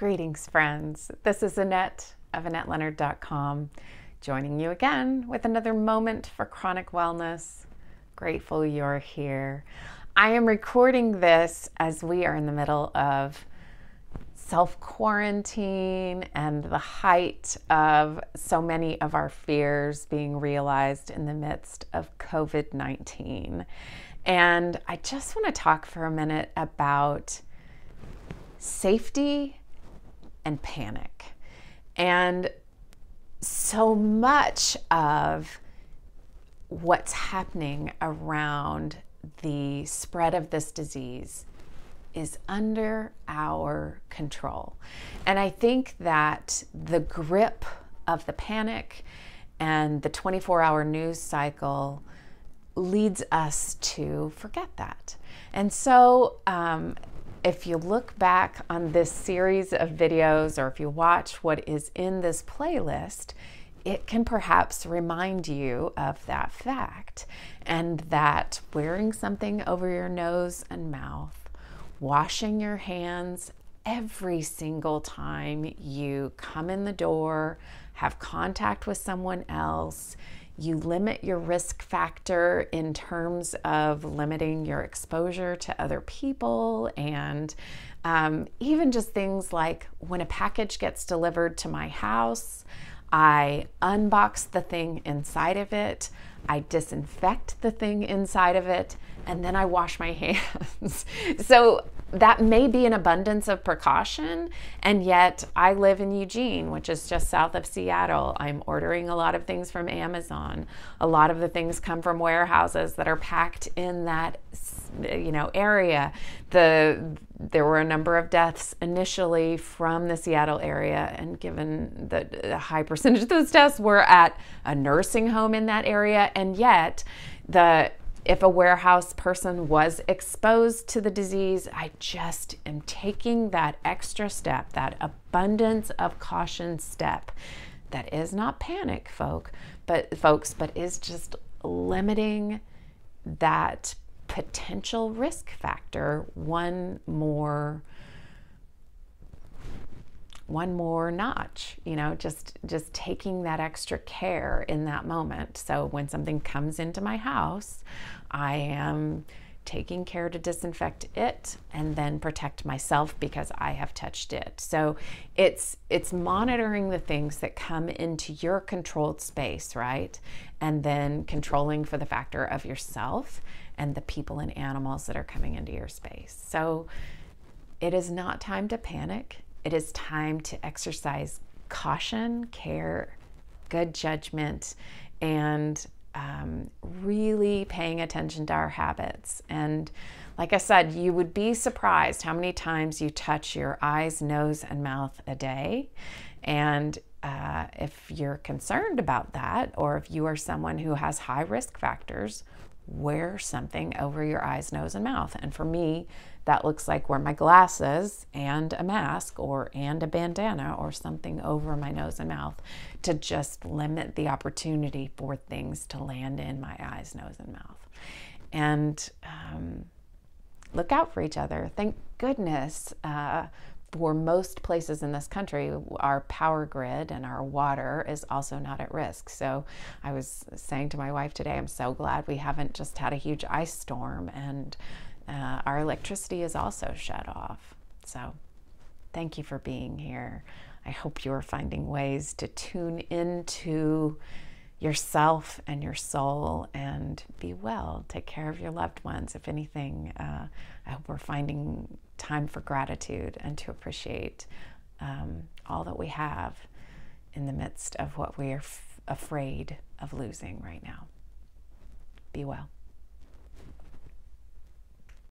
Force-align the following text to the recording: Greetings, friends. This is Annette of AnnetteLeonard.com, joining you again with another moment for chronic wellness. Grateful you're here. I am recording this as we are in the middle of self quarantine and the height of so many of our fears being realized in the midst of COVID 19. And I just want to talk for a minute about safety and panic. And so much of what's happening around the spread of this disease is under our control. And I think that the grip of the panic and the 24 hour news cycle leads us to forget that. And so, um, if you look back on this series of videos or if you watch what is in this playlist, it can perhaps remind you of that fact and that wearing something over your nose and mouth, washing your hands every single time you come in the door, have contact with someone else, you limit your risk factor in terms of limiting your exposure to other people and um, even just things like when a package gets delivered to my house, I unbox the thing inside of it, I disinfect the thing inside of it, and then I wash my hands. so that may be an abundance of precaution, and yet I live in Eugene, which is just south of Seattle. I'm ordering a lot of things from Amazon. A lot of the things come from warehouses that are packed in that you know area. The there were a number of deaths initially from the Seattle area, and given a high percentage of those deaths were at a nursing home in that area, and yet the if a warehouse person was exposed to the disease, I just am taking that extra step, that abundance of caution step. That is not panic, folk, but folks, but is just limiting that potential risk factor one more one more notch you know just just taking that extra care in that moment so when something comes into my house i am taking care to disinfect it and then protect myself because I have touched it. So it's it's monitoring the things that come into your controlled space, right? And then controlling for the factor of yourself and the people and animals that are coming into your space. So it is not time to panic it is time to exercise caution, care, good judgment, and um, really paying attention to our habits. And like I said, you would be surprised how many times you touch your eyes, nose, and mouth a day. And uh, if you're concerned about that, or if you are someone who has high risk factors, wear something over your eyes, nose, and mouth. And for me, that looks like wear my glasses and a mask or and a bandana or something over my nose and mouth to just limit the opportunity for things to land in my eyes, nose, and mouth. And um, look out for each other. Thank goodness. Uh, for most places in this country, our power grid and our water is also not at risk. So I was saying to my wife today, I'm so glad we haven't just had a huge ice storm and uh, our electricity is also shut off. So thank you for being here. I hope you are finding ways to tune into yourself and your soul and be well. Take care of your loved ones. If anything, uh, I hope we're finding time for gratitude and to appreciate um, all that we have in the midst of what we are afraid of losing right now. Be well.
Greetings, 0.00 0.46
friends. 0.46 1.10
This 1.24 1.42
is 1.42 1.58
Annette 1.58 2.14
of 2.32 2.44
AnnetteLeonard.com, 2.44 3.68
joining 4.22 4.58
you 4.58 4.70
again 4.70 5.28
with 5.28 5.44
another 5.44 5.74
moment 5.74 6.30
for 6.34 6.46
chronic 6.46 6.92
wellness. 6.92 7.66
Grateful 8.16 8.64
you're 8.64 8.98
here. 8.98 9.62
I 10.16 10.30
am 10.30 10.46
recording 10.46 11.20
this 11.20 11.68
as 11.76 12.02
we 12.02 12.24
are 12.24 12.34
in 12.34 12.46
the 12.46 12.52
middle 12.52 12.90
of 12.94 13.44
self 14.34 14.80
quarantine 14.80 16.24
and 16.34 16.64
the 16.64 16.78
height 16.78 17.58
of 17.68 18.20
so 18.34 18.62
many 18.62 18.98
of 19.02 19.14
our 19.14 19.28
fears 19.28 20.06
being 20.06 20.40
realized 20.40 21.10
in 21.10 21.26
the 21.26 21.34
midst 21.34 21.84
of 21.92 22.16
COVID 22.16 22.72
19. 22.72 23.66
And 24.24 24.80
I 24.88 24.96
just 24.96 25.36
want 25.36 25.44
to 25.44 25.52
talk 25.52 25.84
for 25.84 26.06
a 26.06 26.10
minute 26.10 26.52
about 26.56 27.42
safety 28.56 29.59
and 30.44 30.60
panic. 30.62 31.26
And 31.96 32.50
so 33.40 33.94
much 33.94 34.76
of 34.90 35.60
what's 36.68 37.12
happening 37.12 37.92
around 38.00 38.98
the 39.42 39.84
spread 39.86 40.34
of 40.34 40.50
this 40.50 40.70
disease 40.70 41.44
is 42.14 42.38
under 42.48 43.12
our 43.28 44.00
control. 44.08 44.76
And 45.26 45.38
I 45.38 45.50
think 45.50 45.94
that 46.00 46.64
the 46.74 47.00
grip 47.00 47.64
of 48.06 48.26
the 48.26 48.32
panic 48.32 49.04
and 49.58 50.02
the 50.02 50.08
24 50.08 50.62
hour 50.62 50.84
news 50.84 51.20
cycle 51.20 52.02
leads 52.74 53.22
us 53.30 53.74
to 53.74 54.32
forget 54.36 54.68
that. 54.76 55.16
And 55.52 55.72
so, 55.72 56.36
um, 56.46 56.96
if 57.42 57.66
you 57.66 57.76
look 57.76 58.18
back 58.18 58.64
on 58.68 58.92
this 58.92 59.10
series 59.10 59.72
of 59.72 59.90
videos 59.90 60.62
or 60.62 60.68
if 60.68 60.78
you 60.78 60.90
watch 60.90 61.42
what 61.42 61.66
is 61.66 61.90
in 61.94 62.20
this 62.20 62.42
playlist, 62.42 63.32
it 63.84 64.06
can 64.06 64.24
perhaps 64.24 64.84
remind 64.84 65.48
you 65.48 65.92
of 65.96 66.24
that 66.26 66.52
fact 66.52 67.26
and 67.62 68.00
that 68.10 68.60
wearing 68.74 69.12
something 69.12 69.62
over 69.66 69.88
your 69.88 70.08
nose 70.08 70.64
and 70.68 70.90
mouth, 70.90 71.48
washing 71.98 72.60
your 72.60 72.76
hands 72.76 73.52
every 73.86 74.42
single 74.42 75.00
time 75.00 75.74
you 75.78 76.32
come 76.36 76.68
in 76.68 76.84
the 76.84 76.92
door, 76.92 77.58
have 77.94 78.18
contact 78.18 78.86
with 78.86 78.98
someone 78.98 79.44
else, 79.48 80.16
you 80.60 80.76
limit 80.76 81.24
your 81.24 81.38
risk 81.38 81.82
factor 81.82 82.68
in 82.72 82.92
terms 82.92 83.54
of 83.64 84.04
limiting 84.04 84.66
your 84.66 84.82
exposure 84.82 85.56
to 85.56 85.82
other 85.82 86.00
people 86.02 86.90
and 86.96 87.54
um, 88.04 88.46
even 88.60 88.92
just 88.92 89.10
things 89.14 89.52
like 89.52 89.88
when 89.98 90.20
a 90.20 90.26
package 90.26 90.78
gets 90.78 91.04
delivered 91.04 91.56
to 91.58 91.68
my 91.68 91.88
house, 91.88 92.64
I 93.12 93.66
unbox 93.82 94.50
the 94.50 94.60
thing 94.60 95.02
inside 95.04 95.56
of 95.56 95.72
it, 95.72 96.10
I 96.48 96.64
disinfect 96.68 97.60
the 97.60 97.70
thing 97.70 98.02
inside 98.02 98.56
of 98.56 98.66
it, 98.66 98.96
and 99.26 99.44
then 99.44 99.56
I 99.56 99.64
wash 99.64 99.98
my 99.98 100.12
hands. 100.82 101.04
so 101.38 101.84
that 102.12 102.40
may 102.40 102.66
be 102.66 102.86
an 102.86 102.92
abundance 102.92 103.48
of 103.48 103.62
precaution, 103.62 104.50
and 104.82 105.04
yet 105.04 105.44
I 105.54 105.74
live 105.74 106.00
in 106.00 106.14
Eugene, 106.14 106.70
which 106.70 106.88
is 106.88 107.08
just 107.08 107.28
south 107.28 107.54
of 107.54 107.64
Seattle. 107.64 108.36
I'm 108.38 108.62
ordering 108.66 109.08
a 109.08 109.16
lot 109.16 109.34
of 109.34 109.44
things 109.44 109.70
from 109.70 109.88
Amazon. 109.88 110.66
A 111.00 111.06
lot 111.06 111.30
of 111.30 111.38
the 111.38 111.48
things 111.48 111.78
come 111.78 112.02
from 112.02 112.18
warehouses 112.18 112.94
that 112.94 113.06
are 113.06 113.16
packed 113.16 113.68
in 113.76 114.04
that 114.06 114.38
you 115.02 115.32
know 115.32 115.50
area. 115.54 116.12
The 116.50 117.16
there 117.38 117.64
were 117.64 117.78
a 117.78 117.84
number 117.84 118.18
of 118.18 118.28
deaths 118.28 118.74
initially 118.82 119.56
from 119.56 120.08
the 120.08 120.16
Seattle 120.16 120.58
area, 120.58 121.14
and 121.16 121.38
given 121.38 122.10
a 122.12 122.58
high 122.58 122.82
percentage 122.84 123.22
of 123.22 123.28
those 123.28 123.50
deaths 123.50 123.78
were 123.78 124.02
at 124.02 124.36
a 124.64 124.74
nursing 124.74 125.28
home 125.28 125.54
in 125.54 125.66
that 125.66 125.84
area, 125.84 126.30
and 126.34 126.56
yet 126.56 127.04
the 127.48 127.92
if 128.24 128.42
a 128.42 128.48
warehouse 128.48 129.12
person 129.14 129.68
was 129.68 130.00
exposed 130.06 130.88
to 130.88 131.00
the 131.00 131.10
disease, 131.10 131.68
I 131.72 131.90
just 131.98 132.56
am 132.66 132.82
taking 132.82 133.50
that 133.50 133.76
extra 133.84 134.28
step, 134.28 134.72
that 134.74 134.96
abundance 135.00 135.90
of 135.90 136.18
caution 136.18 136.78
step. 136.78 137.32
That 137.90 138.12
is 138.12 138.32
not 138.32 138.60
panic, 138.60 139.08
folk, 139.08 139.50
but 139.86 140.16
folks, 140.16 140.54
but 140.54 140.76
is 140.76 140.98
just 140.98 141.34
limiting 141.64 142.60
that 143.24 143.94
potential 144.28 145.10
risk 145.10 145.50
factor 145.50 146.26
one 146.34 147.00
more 147.06 147.82
one 150.50 150.74
more 150.74 151.10
notch 151.10 151.76
you 151.84 151.96
know 151.96 152.14
just 152.14 152.58
just 152.66 152.92
taking 152.92 153.42
that 153.42 153.60
extra 153.60 153.98
care 153.98 154.64
in 154.68 154.84
that 154.84 155.06
moment 155.06 155.56
so 155.56 155.86
when 155.86 156.08
something 156.08 156.40
comes 156.40 156.78
into 156.78 157.00
my 157.00 157.16
house 157.16 157.82
i 158.30 158.56
am 158.56 159.24
taking 159.64 160.04
care 160.04 160.28
to 160.28 160.38
disinfect 160.38 161.06
it 161.16 161.56
and 161.72 161.94
then 161.94 162.18
protect 162.18 162.64
myself 162.64 163.14
because 163.20 163.52
I 163.56 163.72
have 163.72 163.94
touched 163.94 164.32
it. 164.32 164.60
So 164.60 164.96
it's 165.36 165.76
it's 165.88 166.12
monitoring 166.12 166.88
the 166.88 166.98
things 166.98 167.38
that 167.38 167.56
come 167.56 167.88
into 167.88 168.32
your 168.32 168.60
controlled 168.60 169.20
space, 169.20 169.76
right? 169.76 170.18
And 170.60 170.82
then 170.82 171.24
controlling 171.24 171.84
for 171.84 171.98
the 171.98 172.06
factor 172.06 172.44
of 172.44 172.64
yourself 172.64 173.40
and 173.78 173.94
the 173.94 174.00
people 174.00 174.40
and 174.40 174.56
animals 174.56 175.06
that 175.06 175.16
are 175.16 175.24
coming 175.24 175.54
into 175.54 175.72
your 175.72 175.88
space. 175.88 176.42
So 176.48 176.86
it 177.80 177.94
is 177.94 178.10
not 178.10 178.40
time 178.40 178.66
to 178.68 178.78
panic 178.78 179.38
it 179.64 179.72
is 179.72 179.92
time 179.92 180.40
to 180.42 180.66
exercise 180.66 181.40
caution, 181.68 182.46
care, 182.46 183.16
good 183.68 183.94
judgment, 183.94 184.74
and 185.20 185.86
um, 186.14 186.70
really 186.82 187.64
paying 187.66 188.00
attention 188.00 188.46
to 188.46 188.52
our 188.52 188.68
habits. 188.68 189.42
And 189.48 189.90
like 190.38 190.52
I 190.52 190.58
said, 190.58 190.92
you 190.92 191.12
would 191.12 191.32
be 191.32 191.54
surprised 191.54 192.22
how 192.22 192.34
many 192.34 192.52
times 192.52 193.00
you 193.00 193.10
touch 193.10 193.54
your 193.54 193.78
eyes, 193.80 194.20
nose, 194.20 194.64
and 194.64 194.82
mouth 194.82 195.20
a 195.26 195.34
day. 195.34 195.90
And 196.42 196.98
uh, 197.22 197.66
if 197.78 198.10
you're 198.10 198.38
concerned 198.38 198.98
about 198.98 199.34
that, 199.34 199.74
or 199.76 199.96
if 199.98 200.10
you 200.10 200.24
are 200.24 200.36
someone 200.36 200.78
who 200.78 200.94
has 200.94 201.18
high 201.18 201.42
risk 201.42 201.78
factors, 201.78 202.44
wear 202.90 203.38
something 203.38 203.96
over 203.98 204.24
your 204.24 204.44
eyes, 204.44 204.72
nose, 204.72 204.94
and 204.94 205.04
mouth. 205.04 205.36
And 205.40 205.54
for 205.54 205.64
me, 205.64 206.06
that 206.44 206.64
looks 206.64 206.88
like 206.88 207.08
wear 207.08 207.18
my 207.18 207.32
glasses 207.32 208.26
and 208.34 208.72
a 208.72 208.82
mask 208.82 209.38
or 209.38 209.70
and 209.74 210.02
a 210.02 210.06
bandana 210.06 210.74
or 210.78 210.90
something 210.90 211.40
over 211.40 211.76
my 211.76 211.90
nose 211.90 212.18
and 212.18 212.28
mouth 212.28 212.60
to 213.02 213.14
just 213.14 213.64
limit 213.64 214.16
the 214.16 214.28
opportunity 214.28 215.10
for 215.16 215.36
things 215.36 215.84
to 215.86 216.02
land 216.02 216.40
in 216.40 216.60
my 216.60 216.76
eyes, 216.80 217.14
nose, 217.14 217.36
and 217.38 217.52
mouth. 217.52 217.88
And 218.52 219.08
um, 219.22 219.84
look 220.72 220.92
out 220.92 221.12
for 221.12 221.22
each 221.22 221.36
other. 221.36 221.70
Thank 221.76 221.96
goodness. 222.18 222.92
Uh, 223.04 223.46
for 223.92 224.14
most 224.14 224.62
places 224.62 225.02
in 225.02 225.12
this 225.12 225.26
country, 225.26 225.72
our 225.96 226.20
power 226.22 226.64
grid 226.64 227.10
and 227.10 227.26
our 227.26 227.42
water 227.42 228.04
is 228.08 228.24
also 228.30 228.58
not 228.58 228.80
at 228.80 228.92
risk. 228.94 229.28
So 229.28 229.64
I 230.04 230.12
was 230.12 230.44
saying 230.54 230.90
to 230.90 230.96
my 230.96 231.10
wife 231.10 231.34
today, 231.34 231.52
I'm 231.52 231.66
so 231.66 231.92
glad 231.92 232.26
we 232.26 232.36
haven't 232.36 232.74
just 232.74 232.98
had 232.98 233.12
a 233.12 233.16
huge 233.16 233.44
ice 233.50 233.72
storm 233.72 234.28
and 234.28 234.76
uh, 235.28 235.62
our 235.66 235.80
electricity 235.80 236.42
is 236.42 236.54
also 236.54 236.94
shut 236.96 237.28
off. 237.28 237.74
So 238.04 238.34
thank 239.12 239.38
you 239.38 239.44
for 239.44 239.58
being 239.58 239.98
here. 239.98 240.44
I 240.86 240.90
hope 240.90 241.24
you 241.24 241.32
are 241.32 241.42
finding 241.42 241.88
ways 241.88 242.32
to 242.34 242.48
tune 242.48 243.00
into 243.10 244.18
yourself 244.80 245.60
and 245.66 245.82
your 245.82 245.94
soul 245.94 246.66
and 246.72 247.22
be 247.38 247.52
well. 247.52 248.04
Take 248.08 248.26
care 248.26 248.48
of 248.48 248.58
your 248.58 248.70
loved 248.70 249.04
ones. 249.04 249.34
If 249.34 249.46
anything, 249.46 250.12
uh, 250.18 250.48
I 250.86 250.90
hope 250.90 251.06
we're 251.06 251.18
finding 251.18 251.98
time 252.16 252.48
for 252.48 252.60
gratitude 252.60 253.36
and 253.40 253.56
to 253.58 253.70
appreciate 253.70 254.46
um, 255.00 255.42
all 255.66 255.84
that 255.84 255.98
we 255.98 256.08
have 256.08 256.56
in 257.34 257.46
the 257.46 257.52
midst 257.52 257.94
of 257.96 258.16
what 258.16 258.38
we 258.38 258.52
are 258.52 258.62
afraid 259.06 259.76
of 259.98 260.12
losing 260.14 260.60
right 260.64 260.82
now. 260.82 261.06
Be 262.32 262.44
well. 262.44 262.68